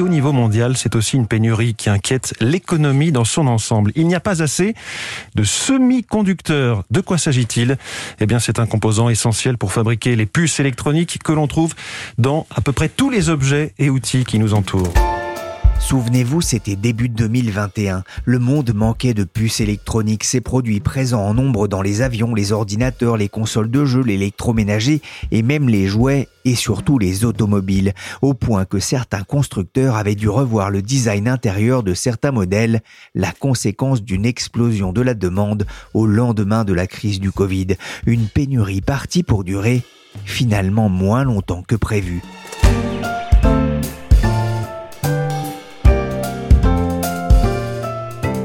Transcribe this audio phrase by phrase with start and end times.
[0.00, 3.92] Et au niveau mondial, c'est aussi une pénurie qui inquiète l'économie dans son ensemble.
[3.96, 4.74] Il n'y a pas assez
[5.34, 6.84] de semi-conducteurs.
[6.90, 7.76] De quoi s'agit-il?
[8.18, 11.74] Eh bien, c'est un composant essentiel pour fabriquer les puces électroniques que l'on trouve
[12.16, 15.09] dans à peu près tous les objets et outils qui nous entourent.
[15.80, 18.04] Souvenez-vous, c'était début 2021.
[18.24, 20.22] Le monde manquait de puces électroniques.
[20.22, 25.00] Ces produits présents en nombre dans les avions, les ordinateurs, les consoles de jeux, l'électroménager
[25.32, 27.92] et même les jouets et surtout les automobiles.
[28.22, 32.82] Au point que certains constructeurs avaient dû revoir le design intérieur de certains modèles,
[33.16, 37.68] la conséquence d'une explosion de la demande au lendemain de la crise du Covid.
[38.06, 39.82] Une pénurie partie pour durer
[40.24, 42.22] finalement moins longtemps que prévu.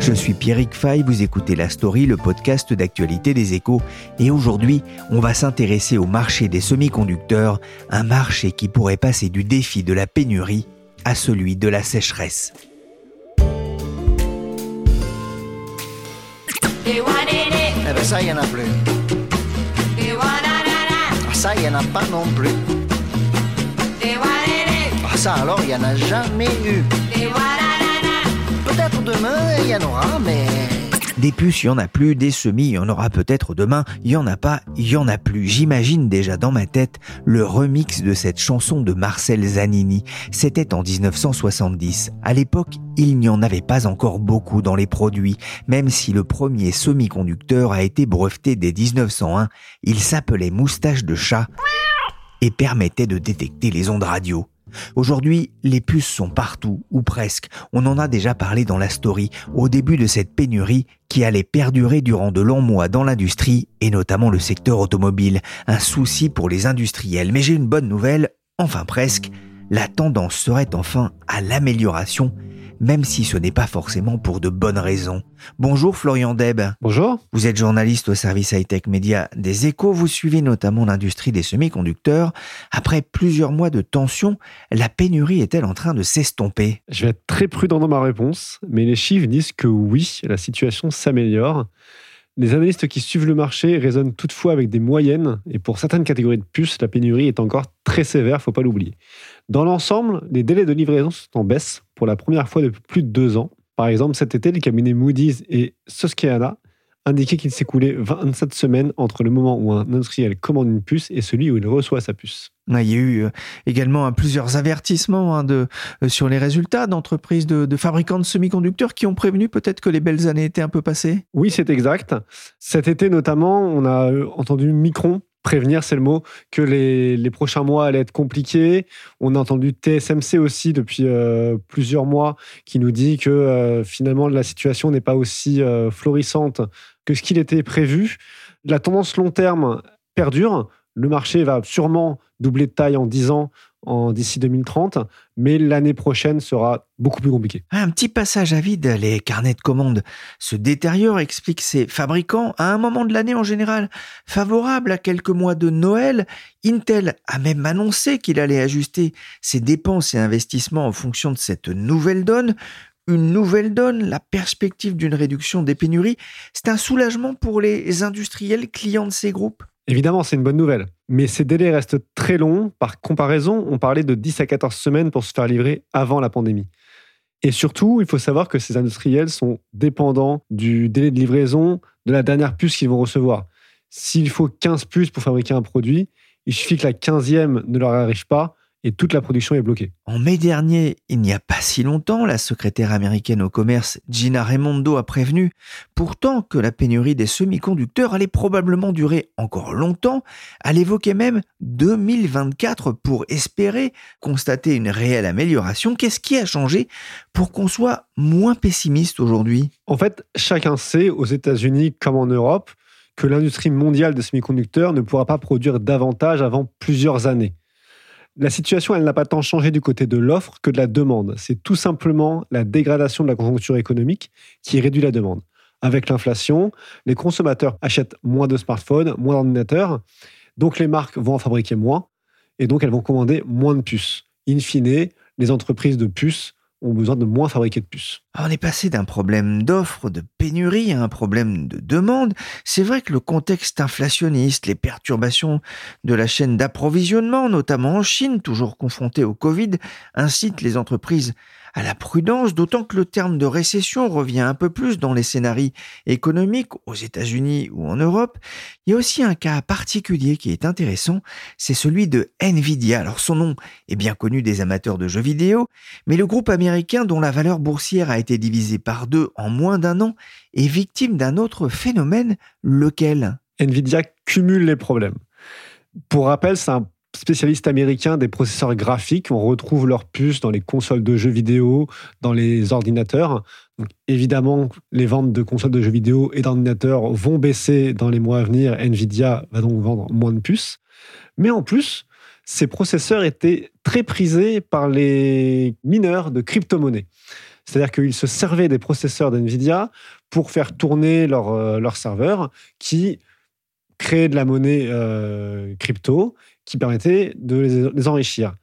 [0.06, 3.82] Je suis Pierrick Fay, vous écoutez La Story, le podcast d'actualité des échos,
[4.20, 9.44] et aujourd'hui, on va s'intéresser au marché des semi-conducteurs, un marché qui pourrait passer du
[9.44, 10.68] défi de la pénurie
[11.06, 12.54] à celui de la sécheresse.
[18.04, 18.62] Ça, en a plus.
[21.68, 22.50] En a pas non plus.
[25.16, 26.84] Ça, alors, il en a jamais eu.
[28.76, 29.02] Peut-être
[29.64, 31.22] il y.
[31.22, 33.86] Des puces, il y en a plus, des semis, il y en aura peut-être demain,
[34.04, 35.48] il y en a pas, il y en a plus.
[35.48, 40.04] J'imagine déjà dans ma tête le remix de cette chanson de Marcel Zanini.
[40.32, 42.12] C'était en 1970.
[42.22, 45.38] À l'époque, il n'y en avait pas encore beaucoup dans les produits,
[45.70, 49.48] même si le premier semi-conducteur a été breveté dès 1901,
[49.84, 51.48] il s'appelait moustache de chat
[52.42, 54.50] et permettait de détecter les ondes radio.
[54.96, 57.48] Aujourd'hui, les puces sont partout, ou presque.
[57.74, 61.44] On en a déjà parlé dans la story, au début de cette pénurie qui allait
[61.44, 65.42] perdurer durant de longs mois dans l'industrie, et notamment le secteur automobile.
[65.68, 67.32] Un souci pour les industriels.
[67.32, 69.32] Mais j'ai une bonne nouvelle, enfin presque.
[69.70, 72.32] La tendance serait enfin à l'amélioration
[72.80, 75.24] même si ce n'est pas forcément pour de bonnes raisons.
[75.60, 76.62] Bonjour Florian Deb.
[76.82, 77.20] Bonjour.
[77.34, 82.34] Vous êtes journaliste au service high-tech média des échos, vous suivez notamment l'industrie des semi-conducteurs.
[82.72, 84.38] Après plusieurs mois de tension,
[84.72, 86.82] la pénurie est-elle en train de s'estomper?
[86.90, 90.38] Je vais être très prudent dans ma réponse, mais les chiffres disent que oui, la
[90.38, 91.68] situation s'améliore.
[92.38, 96.38] Les analystes qui suivent le marché raisonnent toutefois avec des moyennes, et pour certaines catégories
[96.38, 98.98] de puces, la pénurie est encore très sévère, faut pas l'oublier.
[99.50, 103.04] Dans l'ensemble, les délais de livraison sont en baisse pour la première fois depuis plus
[103.04, 103.52] de deux ans.
[103.76, 106.58] Par exemple, cet été, les cabinets Moody's et Susquehanna
[107.06, 111.22] indiquaient qu'il s'écoulait 27 semaines entre le moment où un industriel commande une puce et
[111.22, 112.50] celui où il reçoit sa puce.
[112.68, 113.30] Il y a eu euh,
[113.68, 115.68] également plusieurs avertissements hein, de,
[116.04, 119.90] euh, sur les résultats d'entreprises de, de, fabricants de semi-conducteurs qui ont prévenu peut-être que
[119.90, 121.28] les belles années étaient un peu passées?
[121.36, 122.16] Oui, c'est exact.
[122.58, 127.62] Cet été notamment, on a euh, entendu Micron prévenir, c'est le mot, que les, prochains
[127.62, 128.88] mois allaient être compliqués.
[129.20, 132.36] On a entendu TSMC aussi depuis euh, plusieurs mois
[132.66, 136.62] qui nous dit que euh, finalement la situation n'est pas aussi euh, florissante
[137.06, 138.18] que ce qu'il était prévu.
[138.64, 139.84] La tendance long terme
[140.16, 140.70] perdure.
[140.96, 143.52] Le marché va sûrement doubler de taille en 10 ans
[144.14, 144.98] d'ici 2030,
[145.38, 147.64] mais l'année prochaine sera beaucoup plus compliquée.
[147.72, 150.04] Un petit passage à vide, les carnets de commandes
[150.40, 153.90] se détériorent, explique ces fabricants, à un moment de l'année en général
[154.26, 156.26] favorable à quelques mois de Noël.
[156.66, 161.68] Intel a même annoncé qu'il allait ajuster ses dépenses et investissements en fonction de cette
[161.68, 162.56] nouvelle donne
[163.08, 166.18] une nouvelle donne, la perspective d'une réduction des pénuries,
[166.54, 170.88] c'est un soulagement pour les industriels clients de ces groupes Évidemment, c'est une bonne nouvelle.
[171.08, 172.72] Mais ces délais restent très longs.
[172.80, 176.30] Par comparaison, on parlait de 10 à 14 semaines pour se faire livrer avant la
[176.30, 176.68] pandémie.
[177.44, 182.12] Et surtout, il faut savoir que ces industriels sont dépendants du délai de livraison de
[182.12, 183.46] la dernière puce qu'ils vont recevoir.
[183.90, 186.10] S'il faut 15 puces pour fabriquer un produit,
[186.46, 189.94] il suffit que la 15e ne leur arrive pas et toute la production est bloquée.
[190.06, 194.44] En mai dernier, il n'y a pas si longtemps, la secrétaire américaine au commerce Gina
[194.44, 195.52] Raimondo a prévenu
[195.96, 200.24] pourtant que la pénurie des semi-conducteurs allait probablement durer encore longtemps.
[200.64, 205.96] Elle évoquait même 2024 pour espérer constater une réelle amélioration.
[205.96, 206.88] Qu'est-ce qui a changé
[207.34, 209.72] pour qu'on soit moins pessimiste aujourd'hui?
[209.88, 212.70] En fait, chacun sait, aux États-Unis comme en Europe,
[213.16, 217.56] que l'industrie mondiale de semi-conducteurs ne pourra pas produire davantage avant plusieurs années.
[218.38, 221.36] La situation, elle n'a pas tant changé du côté de l'offre que de la demande.
[221.38, 224.30] C'est tout simplement la dégradation de la conjoncture économique
[224.62, 225.42] qui réduit la demande.
[225.82, 226.72] Avec l'inflation,
[227.06, 230.02] les consommateurs achètent moins de smartphones, moins d'ordinateurs,
[230.58, 232.08] donc les marques vont en fabriquer moins,
[232.60, 234.24] et donc elles vont commander moins de puces.
[234.50, 236.56] In fine, les entreprises de puces
[236.94, 238.22] besoin de moins fabriquer de puces.
[238.38, 242.34] On est passé d'un problème d'offre, de pénurie à un problème de demande.
[242.64, 245.62] C'est vrai que le contexte inflationniste, les perturbations
[246.04, 249.72] de la chaîne d'approvisionnement, notamment en Chine, toujours confrontée au Covid,
[250.16, 251.34] incitent les entreprises
[251.76, 255.24] à la prudence, d'autant que le terme de récession revient un peu plus dans les
[255.24, 255.72] scénarios
[256.06, 258.40] économiques aux États-Unis ou en Europe.
[258.86, 261.22] Il y a aussi un cas particulier qui est intéressant,
[261.58, 263.02] c'est celui de Nvidia.
[263.02, 263.56] Alors son nom
[263.90, 265.68] est bien connu des amateurs de jeux vidéo,
[266.08, 269.78] mais le groupe américain dont la valeur boursière a été divisée par deux en moins
[269.78, 270.16] d'un an
[270.54, 273.38] est victime d'un autre phénomène, lequel?
[273.60, 275.18] Nvidia cumule les problèmes.
[276.10, 279.32] Pour rappel, c'est un spécialistes américains des processeurs graphiques.
[279.32, 281.88] On retrouve leurs puces dans les consoles de jeux vidéo,
[282.22, 283.44] dans les ordinateurs.
[284.08, 288.40] évidemment, les ventes de consoles de jeux vidéo et d'ordinateurs vont baisser dans les mois
[288.40, 288.74] à venir.
[288.80, 290.80] Nvidia va donc vendre moins de puces.
[291.38, 292.06] Mais en plus,
[292.46, 297.08] ces processeurs étaient très prisés par les mineurs de crypto-monnaies.
[297.66, 299.92] C'est-à-dire qu'ils se servaient des processeurs d'NVIDIA
[300.30, 303.20] pour faire tourner leurs leur euh, serveurs qui
[303.98, 308.56] créaient de la monnaie euh, crypto qui permettait de les, enrichir.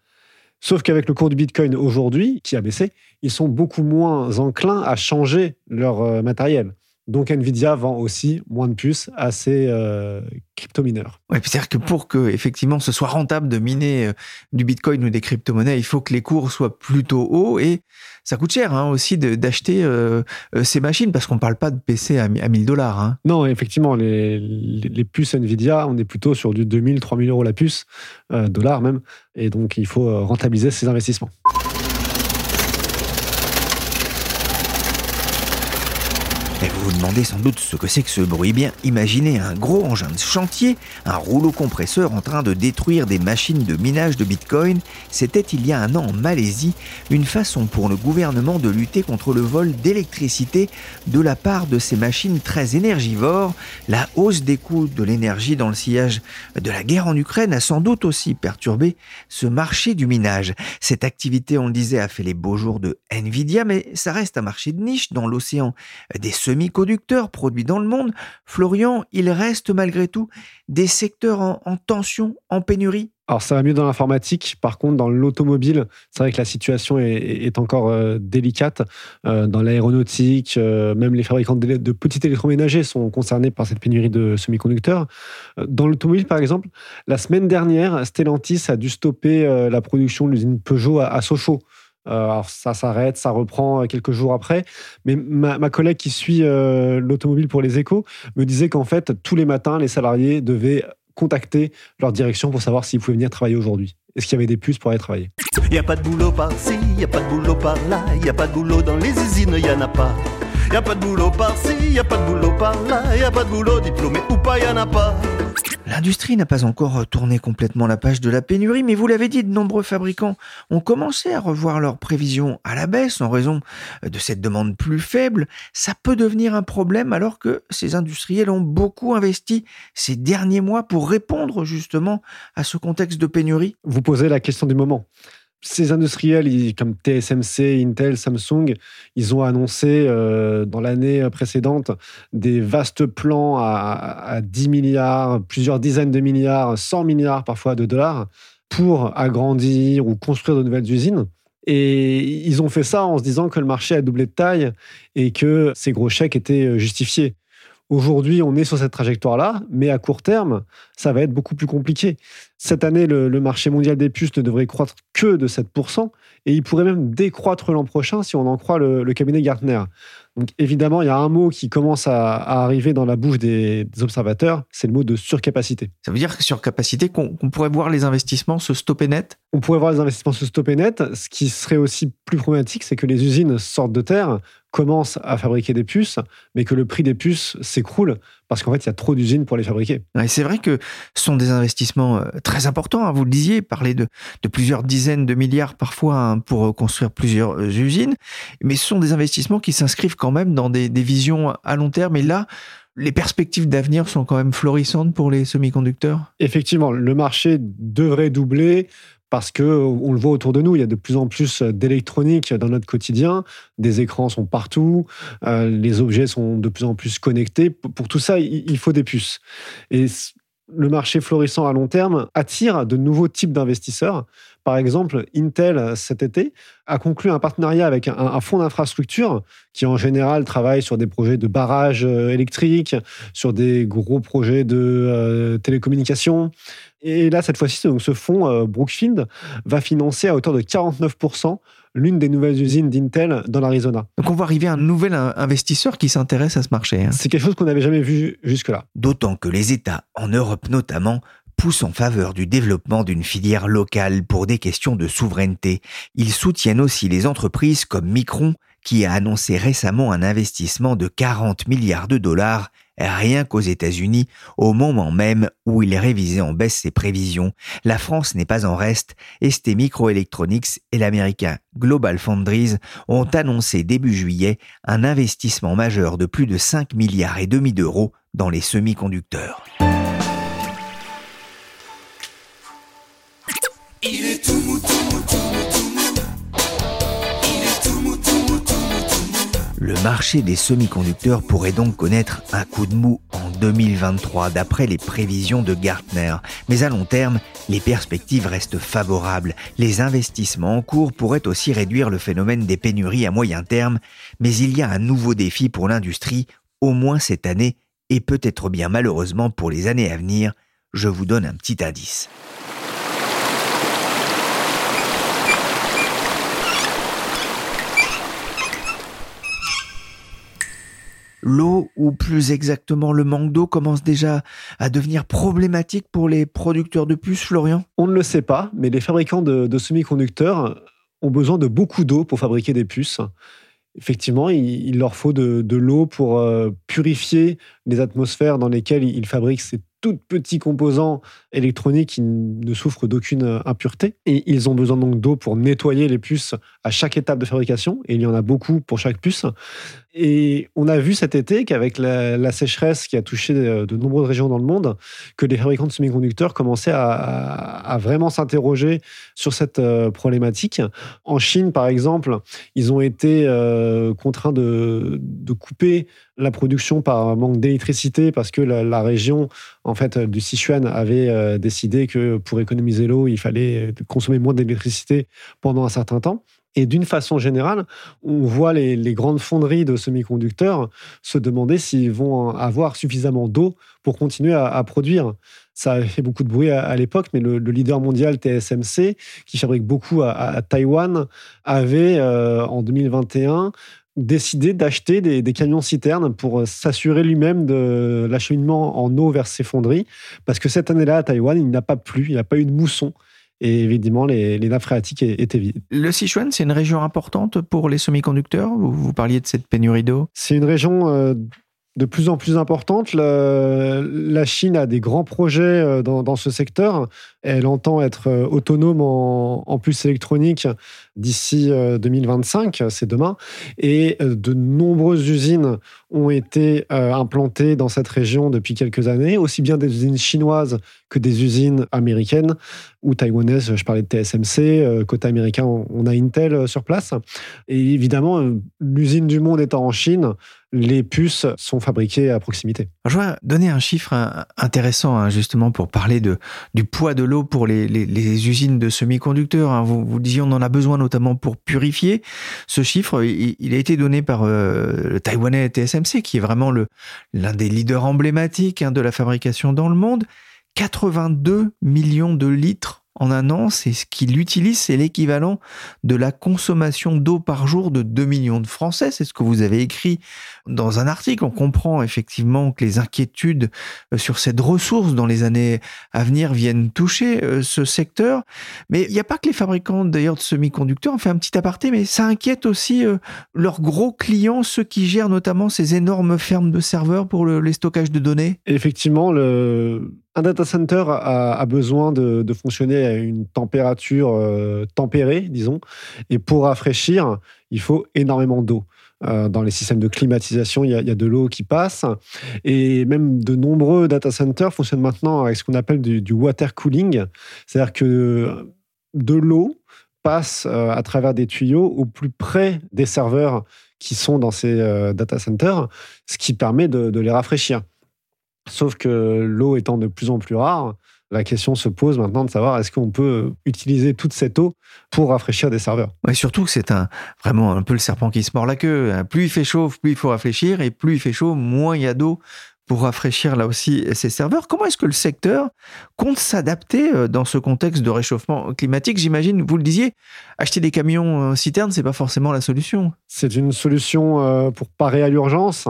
[0.61, 2.93] Sauf qu'avec le cours du Bitcoin aujourd'hui, qui a baissé,
[3.23, 6.75] ils sont beaucoup moins enclins à changer leur euh, matériel.
[7.09, 10.21] Donc Nvidia vend aussi moins de puces à ses euh,
[10.55, 11.21] crypto-mineurs.
[11.31, 14.13] Ouais, c'est-à-dire que pour que effectivement ce soit rentable de miner euh,
[14.53, 17.81] du Bitcoin ou des crypto-monnaies, il faut que les cours soient plutôt hauts et
[18.23, 20.23] ça coûte cher hein, aussi d'acheter euh,
[20.63, 23.01] ces machines parce qu'on ne parle pas de PC à, 1000 dollars.
[23.01, 23.19] Hein.
[23.25, 27.53] Non, effectivement, les, les, puces Nvidia, on est plutôt sur du 2000, 3000 euros la
[27.53, 27.85] puce,
[28.31, 29.01] dollars même,
[29.35, 31.31] et donc il faut rentabiliser ces investissements.
[36.69, 38.53] Vous vous demandez sans doute ce que c'est que ce bruit.
[38.53, 43.19] Bien, imaginez un gros engin de chantier, un rouleau compresseur en train de détruire des
[43.19, 44.79] machines de minage de Bitcoin.
[45.11, 46.75] C'était il y a un an en Malaisie
[47.11, 50.71] une façon pour le gouvernement de lutter contre le vol d'électricité
[51.09, 53.55] de la part de ces machines très énergivores.
[53.89, 56.23] La hausse des coûts de l'énergie dans le sillage
[56.61, 58.97] de la guerre en Ukraine a sans doute aussi perturbé
[59.29, 60.55] ce marché du minage.
[60.81, 64.39] Cette activité, on le disait, a fait les beaux jours de Nvidia, mais ça reste
[64.39, 65.75] un marché de niche dans l'océan
[66.19, 68.13] des semi-conducteurs produits dans le monde,
[68.45, 70.29] Florian, il reste malgré tout
[70.69, 75.09] des secteurs en, tension, en pénurie alors ça va mieux dans l'informatique, par contre dans
[75.09, 78.83] l'automobile, c'est vrai que la situation est, encore euh, délicate.
[79.25, 83.79] Euh, dans l'aéronautique, euh, même les fabricants de, de, petits électroménagers sont concernés par cette
[83.79, 85.07] pénurie de semi-conducteurs.
[85.67, 86.69] dans l'automobile par exemple,
[87.07, 91.61] la semaine dernière, Stellantis a dû stopper la production de l'usine Peugeot à Sochaux.
[92.09, 94.65] Euh, alors ça s'arrête, ça reprend euh, quelques jours après.
[95.05, 98.05] Mais ma, collègue qui suit euh, l'automobile pour les échos
[98.37, 100.85] me disait qu'en fait, tous les matins, les salariés devaient
[101.15, 103.97] contacter leur direction pour savoir s'ils pouvaient venir travailler aujourd'hui.
[104.17, 105.31] Est-ce qu'il y avait des puces pour aller travailler?
[105.65, 108.23] Il n'y a pas de boulot par-ci, il n'y a pas de boulot par-là, il
[108.23, 110.15] n'y a pas de boulot dans les usines, il n'y en a pas.
[110.67, 113.19] Il n'y a pas de boulot par-ci, il n'y a pas de boulot par-là, il
[113.19, 115.15] n'y a pas de boulot diplômé ou pas, il n'y en a pas.
[115.93, 119.45] L'industrie n'a pas encore tourné complètement la page de la pénurie, mais vous l'avez dit,
[119.45, 120.39] de nombreux fabricants
[120.71, 123.61] ont commencé à revoir leurs prévisions à la baisse en raison
[124.03, 125.49] de cette demande plus faible.
[125.75, 130.85] Ça peut devenir un problème alors que ces industriels ont beaucoup investi ces derniers mois
[130.85, 132.23] pour répondre justement
[132.57, 133.77] à ce contexte de pénurie?
[133.85, 135.05] Vous posez la question du moment
[135.63, 138.75] ces industriels comme TSMC, Intel, Samsung,
[139.17, 141.93] ils ont annoncé euh, dans l'année précédente
[142.33, 148.29] des vastes plans à, 10 milliards, plusieurs dizaines de milliards, 100 milliards parfois de dollars
[148.69, 151.27] pour agrandir ou construire de nouvelles usines.
[151.67, 154.73] Et ils ont fait ça en se disant que le marché a doublé de taille
[155.15, 157.37] et que ces gros chèques étaient justifiés.
[157.93, 160.63] Aujourd'hui, on est sur cette trajectoire-là, mais à court terme,
[160.97, 162.17] ça va être beaucoup plus compliqué.
[162.57, 166.09] Cette année, le, marché mondial des puces ne devrait croître que de 7%,
[166.47, 169.83] et il pourrait même décroître l'an prochain si on en croit le, cabinet Gartner.
[170.39, 173.87] Donc évidemment, il y a un mot qui commence à, arriver dans la bouche des,
[174.01, 175.91] observateurs, c'est le mot de surcapacité.
[176.01, 179.39] Ça veut dire que surcapacité, qu'on pourrait voir les investissements se stopper net?
[179.53, 181.03] On pourrait voir les investissements se stopper net.
[181.13, 184.39] Ce qui serait aussi plus problématique, c'est que les usines sortent de terre,
[184.73, 186.19] commence à fabriquer des puces,
[186.57, 188.19] mais que le prix des puces s'écroule
[188.53, 190.03] parce qu'en fait, il y a trop d'usines pour les fabriquer.
[190.27, 190.79] c'est vrai que
[191.15, 193.07] ce sont des investissements euh, très importants.
[193.07, 193.13] Hein.
[193.13, 194.09] Vous le disiez, parler de,
[194.43, 198.15] de plusieurs dizaines de milliards parfois hein, pour euh, construire plusieurs euh, usines,
[198.63, 201.89] mais ce sont des investissements qui s'inscrivent quand même dans des, des visions à long
[201.89, 202.15] terme.
[202.17, 202.47] Et là,
[202.95, 206.35] Les perspectives d'avenir sont quand même florissantes pour les semi-conducteurs?
[206.41, 208.89] Effectivement, le marché devrait doubler
[209.33, 211.63] parce que on le voit autour de nous, il y a de plus en plus
[211.63, 213.45] d'électronique dans notre quotidien.
[213.79, 215.07] Des écrans sont partout,
[215.47, 217.71] euh, les objets sont de plus en plus connectés.
[217.71, 219.41] Pour tout ça, il faut des puces.
[219.91, 220.05] Et
[220.69, 224.27] le marché florissant à long terme attire de nouveaux types d'investisseurs.
[224.65, 226.53] Par exemple, Intel, cet été,
[226.87, 231.37] a conclu un partenariat avec un, fonds d'infrastructure qui, en général, travaille sur des projets
[231.37, 232.95] de barrages euh, électriques,
[233.33, 236.53] sur des gros projets de euh, télécommunications.
[237.03, 239.27] Et là, cette fois-ci, donc, ce fonds, euh, Brookfield,
[239.65, 241.59] va financer à hauteur de 49%
[241.95, 244.07] l'une des nouvelles usines d'Intel dans l'Arizona.
[244.17, 247.05] Donc on voit arriver un nouvel investisseur qui s'intéresse à ce marché.
[247.05, 247.11] Hein.
[247.13, 248.85] C'est quelque chose qu'on n'avait jamais vu jusque-là.
[248.95, 251.21] D'autant que les États, en Europe notamment,
[251.57, 255.81] poussent en faveur du développement d'une filière locale pour des questions de souveraineté.
[256.15, 258.55] Ils soutiennent aussi les entreprises comme Micron,
[258.85, 264.73] qui a annoncé récemment un investissement de 40 milliards de dollars rien qu'aux États-Unis, au
[264.73, 267.53] moment même où il révisé en baisse ses prévisions.
[267.85, 272.77] La France n'est pas en reste, ST Microelectronics et l'américain Global Foundries
[273.09, 278.13] ont annoncé début juillet un investissement majeur de plus de 5 milliards et demi d'euros
[278.35, 279.63] dans les semi-conducteurs.
[290.03, 295.63] Marché des semi-conducteurs pourrait donc connaître un coup de mou en 2023 d'après les prévisions
[295.63, 296.35] de Gartner.
[296.69, 299.55] Mais à long terme, les perspectives restent favorables.
[299.79, 304.01] Les investissements en cours pourraient aussi réduire le phénomène des pénuries à moyen terme,
[304.41, 306.49] mais il y a un nouveau défi pour l'industrie,
[306.81, 307.77] au moins cette année,
[308.11, 310.53] et peut-être bien malheureusement pour les années à venir.
[310.93, 312.29] Je vous donne un petit indice.
[321.43, 324.43] L'eau, ou plus exactement le manque d'eau, commence déjà
[324.79, 327.85] à devenir problématique pour les producteurs de puces, Florian?
[327.99, 330.83] On ne le sait pas, mais les fabricants de, semi-conducteurs
[331.21, 333.21] ont besoin de beaucoup d'eau pour fabriquer des puces.
[333.97, 339.61] Effectivement, il, leur faut de, l'eau pour euh, purifier les atmosphères dans lesquelles ils fabriquent
[339.61, 341.21] ces tout petits composants
[341.53, 344.15] électroniques qui ne souffrent d'aucune impureté.
[344.27, 346.55] Et ils ont besoin donc d'eau pour nettoyer les puces
[346.85, 348.01] à chaque étape de fabrication.
[348.09, 349.47] Et il y en a beaucoup pour chaque puce.
[350.15, 354.49] Et on a vu cet été qu'avec la, sécheresse qui a touché de, nombreuses régions
[354.49, 354.97] dans le monde,
[355.39, 359.01] que les fabricants de semi-conducteurs commençaient à, vraiment s'interroger
[359.35, 360.83] sur cette euh, problématique.
[361.25, 362.39] En Chine, par exemple,
[362.75, 365.21] ils ont été euh, contraints de,
[365.59, 366.07] couper
[366.39, 369.49] la production par manque d'électricité parce que la, région
[369.85, 374.55] en fait du Sichuan avait euh, décidé que pour économiser l'eau, il fallait consommer moins
[374.55, 375.29] d'électricité
[375.61, 376.45] pendant un certain temps.
[376.75, 377.85] Et d'une façon générale,
[378.23, 380.89] on voit les, grandes fonderies de semi-conducteurs
[381.21, 385.35] se demander s'ils vont avoir suffisamment d'eau pour continuer à, produire.
[385.75, 389.85] Ça a fait beaucoup de bruit à, l'époque, mais le, leader mondial TSMC, qui fabrique
[389.85, 391.27] beaucoup à, Taïwan,
[391.65, 393.73] avait euh, en 2021
[394.17, 400.07] décidé d'acheter des, des camions-citernes pour s'assurer lui-même de l'acheminement en eau vers ses fonderies,
[400.45, 402.65] parce que cette année-là, à Taïwan, il n'a pas plu, il n'y a pas eu
[402.65, 403.13] de mousson.
[403.65, 405.83] Et évidemment, les, les nappes phréatiques étaient vides.
[405.91, 408.71] Le Sichuan, c'est une région importante pour les semi-conducteurs?
[408.77, 410.29] Vous parliez de cette pénurie d'eau?
[410.35, 411.35] C'est une région euh,
[411.97, 413.15] de plus en plus importante.
[413.15, 417.09] la Chine a des grands projets euh, dans, ce secteur.
[417.43, 420.67] Elle entend être euh, autonome en, en puces électroniques
[421.17, 423.37] d'ici 2025, c'est demain.
[423.77, 425.77] Et de nombreuses usines
[426.11, 430.79] ont été implantées dans cette région depuis quelques années, aussi bien des usines chinoises
[431.11, 432.55] que des usines américaines
[433.03, 433.75] ou taïwanaises.
[433.75, 434.61] Je parlais de TSMC.
[434.83, 437.13] Euh, côté américain, on a Intel euh, sur place.
[437.69, 440.33] Et évidemment, euh, l'usine du monde étant en Chine,
[440.73, 442.89] les puces sont fabriquées à proximité.
[443.07, 444.15] Je vais donner un chiffre
[444.57, 446.39] intéressant hein, justement pour parler de,
[446.73, 449.71] du poids de pour les, usines de semi-conducteurs.
[449.71, 449.83] Hein.
[449.83, 452.23] Vous, disiez on en a besoin notamment pour purifier.
[452.67, 456.73] Ce chiffre, il, a été donné par le taïwanais TSMC qui est vraiment
[457.33, 460.25] l'un des leaders emblématiques hein, de la fabrication dans le monde.
[460.75, 465.61] 82 millions de litres en un an, c'est ce qu'il utilise, c'est l'équivalent
[466.03, 469.11] de la consommation d'eau par jour de 2 millions de Français.
[469.11, 470.19] C'est ce que vous avez écrit
[470.67, 471.45] dans un article.
[471.45, 473.71] On comprend effectivement que les inquiétudes
[474.13, 475.81] euh, sur cette ressource dans les années
[476.13, 478.43] à venir viennent toucher euh, ce secteur.
[478.89, 481.15] Mais il n'y a pas que les fabricants d'ailleurs de semi-conducteurs.
[481.15, 483.19] On fait un petit aparté, mais ça inquiète aussi euh,
[483.55, 488.11] leurs gros clients, ceux qui gèrent notamment ces énormes fermes de serveurs pour les stockages
[488.11, 488.61] de données.
[488.67, 494.39] Effectivement, un data center a, besoin de, fonctionner à une température
[494.95, 495.81] tempérée, disons,
[496.31, 497.39] et pour rafraîchir,
[497.73, 498.85] il faut énormément d'eau.
[499.25, 502.05] Euh, dans les systèmes de climatisation, il y, a, de l'eau qui passe.
[502.65, 506.75] Et même de nombreux data centers fonctionnent maintenant avec ce qu'on appelle du, du water
[506.75, 507.25] cooling.
[507.67, 508.75] C'est-à-dire que
[509.15, 509.81] de l'eau
[510.23, 513.65] passe à travers des tuyaux au plus près des serveurs
[513.99, 514.77] qui sont dans ces
[515.15, 515.89] data centers,
[516.27, 517.83] ce qui permet de les rafraîchir.
[518.69, 520.95] Sauf que l'eau étant de plus en plus rare,
[521.33, 524.75] la question se pose maintenant de savoir est-ce qu'on peut utiliser toute cette eau
[525.11, 526.11] pour rafraîchir des serveurs.
[526.27, 526.93] Ouais, surtout que c'est
[527.43, 529.25] vraiment un peu le serpent qui se mord la queue.
[529.29, 532.03] Plus il fait chaud, plus il faut rafraîchir, et plus il fait chaud, moins il
[532.03, 532.39] y a d'eau
[532.87, 534.67] pour rafraîchir là aussi ses serveurs.
[534.67, 535.71] Comment est-ce que le secteur
[536.17, 539.19] compte s'adapter euh, dans ce contexte de réchauffement climatique?
[539.19, 540.15] J'imagine, vous le disiez,
[540.59, 543.13] acheter des camions euh, citernes, c'est pas forcément la solution.
[543.29, 545.87] C'est une solution euh, pour parer à l'urgence,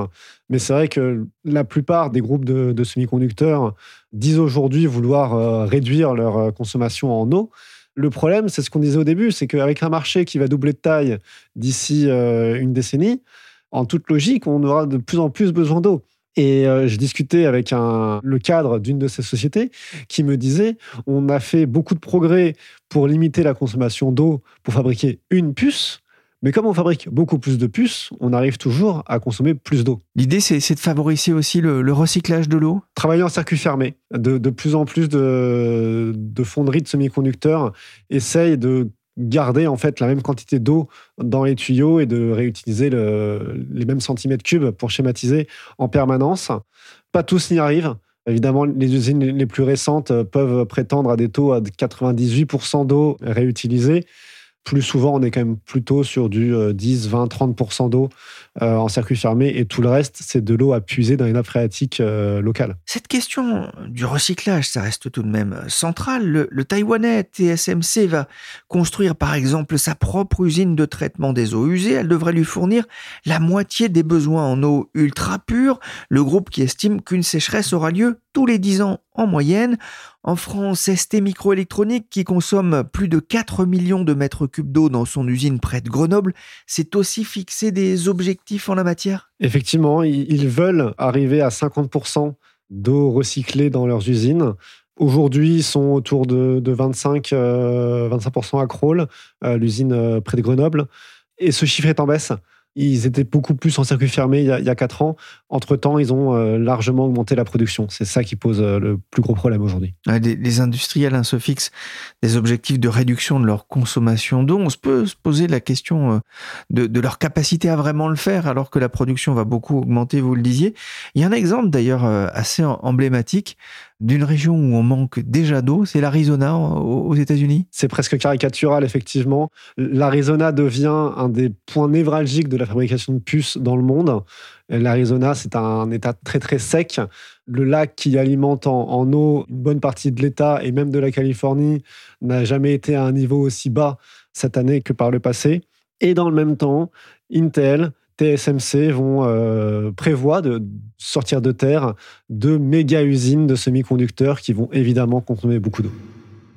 [0.51, 3.75] mais c'est vrai que la plupart des groupes de, semi-conducteurs
[4.13, 7.51] disent aujourd'hui vouloir réduire leur consommation en eau.
[7.95, 10.73] Le problème, c'est ce qu'on disait au début, c'est qu'avec un marché qui va doubler
[10.73, 11.19] de taille
[11.55, 13.23] d'ici une décennie,
[13.71, 16.03] en toute logique, on aura de plus en plus besoin d'eau.
[16.37, 19.71] Et euh, je discutais avec un, le cadre d'une de ces sociétés
[20.09, 22.55] qui me disait on a fait beaucoup de progrès
[22.89, 26.01] pour limiter la consommation d'eau pour fabriquer une puce.
[26.43, 30.03] Mais comme on fabrique beaucoup plus de puces, on arrive toujours à consommer plus d'eau.
[30.17, 32.83] L'idée, c'est de favoriser aussi le, recyclage de l'eau?
[32.97, 33.95] Travailler en circuit fermé.
[34.13, 37.73] De, de plus en plus de, de fonderies de semi-conducteurs
[38.11, 40.89] essayent de garder en fait la même quantité d'eau
[41.19, 46.51] dans les tuyaux et de réutiliser les mêmes centimètres cubes pour schématiser en permanence.
[47.13, 47.95] Pas tous n'y arrivent.
[48.27, 54.07] Évidemment, les usines les plus récentes peuvent prétendre à des taux à 98% d'eau réutilisée.
[54.65, 58.09] Plus souvent, on est quand même plutôt sur du 10, 20, 30% d'eau
[58.61, 61.33] euh, en circuit fermé et tout le reste, c'est de l'eau à puiser dans les
[61.33, 62.77] nappes phréatiques euh, locales.
[62.85, 66.27] Cette question du recyclage, ça reste tout de même central.
[66.27, 68.29] Le, le Taïwanais TSMC va
[68.69, 71.93] construire par exemple sa propre usine de traitement des eaux usées.
[71.93, 72.85] Elle devrait lui fournir
[73.25, 75.81] la moitié des besoins en eau ultra pure.
[76.11, 79.79] Le groupe qui estime qu'une sécheresse aura lieu tous les 10 ans en moyenne.
[80.25, 85.05] En France, ST Microélectronique, qui consomme plus de 4 millions de mètres cubes d'eau dans
[85.05, 86.33] son usine près de Grenoble,
[86.67, 89.33] s'est aussi fixé des objectifs en la matière?
[89.41, 92.35] Effectivement, ils veulent arriver à 50%
[92.71, 94.55] d'eau recyclée dans leurs usines.
[94.99, 99.07] Aujourd'hui, ils sont autour de, 25, 25% euh, à Crolles,
[99.45, 100.87] euh, l'usine euh, près de Grenoble.
[101.39, 102.33] Et ce chiffre est en baisse.
[102.75, 105.17] Ils étaient beaucoup plus en circuit fermé il y a, il 4 ans.
[105.51, 107.87] Entre-temps, ils ont euh, largement augmenté la production.
[107.91, 109.95] C'est ça qui pose euh, le plus gros problème aujourd'hui.
[110.07, 111.71] Les, industriels hein, se fixent
[112.23, 114.59] des objectifs de réduction de leur consommation d'eau.
[114.59, 116.19] On se peut se poser la question euh,
[116.71, 120.35] de, leur capacité à vraiment le faire alors que la production va beaucoup augmenter, vous
[120.35, 120.75] le disiez.
[121.15, 123.59] Il y a un exemple d'ailleurs assez emblématique
[124.03, 127.69] d'une région où on manque déjà d'eau, c'est l'Arizona aux États-Unis?
[127.71, 129.49] C'est presque caricatural, effectivement.
[129.77, 134.25] L'Arizona devient un des points névralgiques de la fabrication de puces dans le monde.
[134.69, 137.01] L'Arizona, c'est un état très très sec.
[137.47, 141.13] Le lac qui alimente en, eau une bonne partie de l'État et même de la
[141.13, 141.85] Californie
[142.21, 143.99] n'a jamais été à un niveau aussi bas
[144.33, 145.61] cette année que par le passé.
[146.01, 146.91] Et dans le même temps,
[147.33, 150.63] Intel, TSMC vont euh, prévoir de
[150.99, 151.95] sortir de terre
[152.29, 155.93] deux méga usines de semi-conducteurs qui vont évidemment consommer beaucoup d'eau.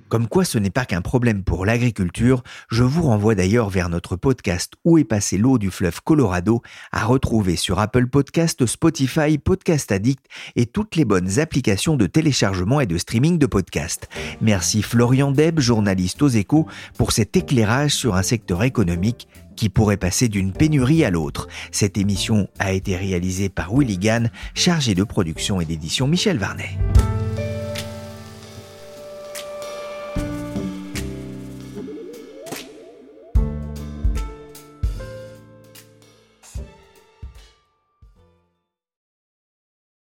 [0.08, 4.15] Comme quoi ce n'est pas qu'un problème pour l'agriculture, je vous renvoie d'ailleurs vers notre
[4.15, 9.91] podcast Où est passée l'eau du fleuve Colorado à retrouver sur Apple Podcast, Spotify, Podcast
[9.91, 10.24] Addict
[10.56, 14.08] et toutes les bonnes applications de téléchargement et de streaming de podcasts.
[14.41, 16.68] Merci Florian Deb, journaliste aux échos,
[17.00, 21.48] pour cet éclairage sur un secteur économique qui pourrait passer d'une pénurie à l'autre.
[21.72, 26.78] Cette émission a été réalisée par Willy Gann, chargé de production et d'édition Michel Varnet.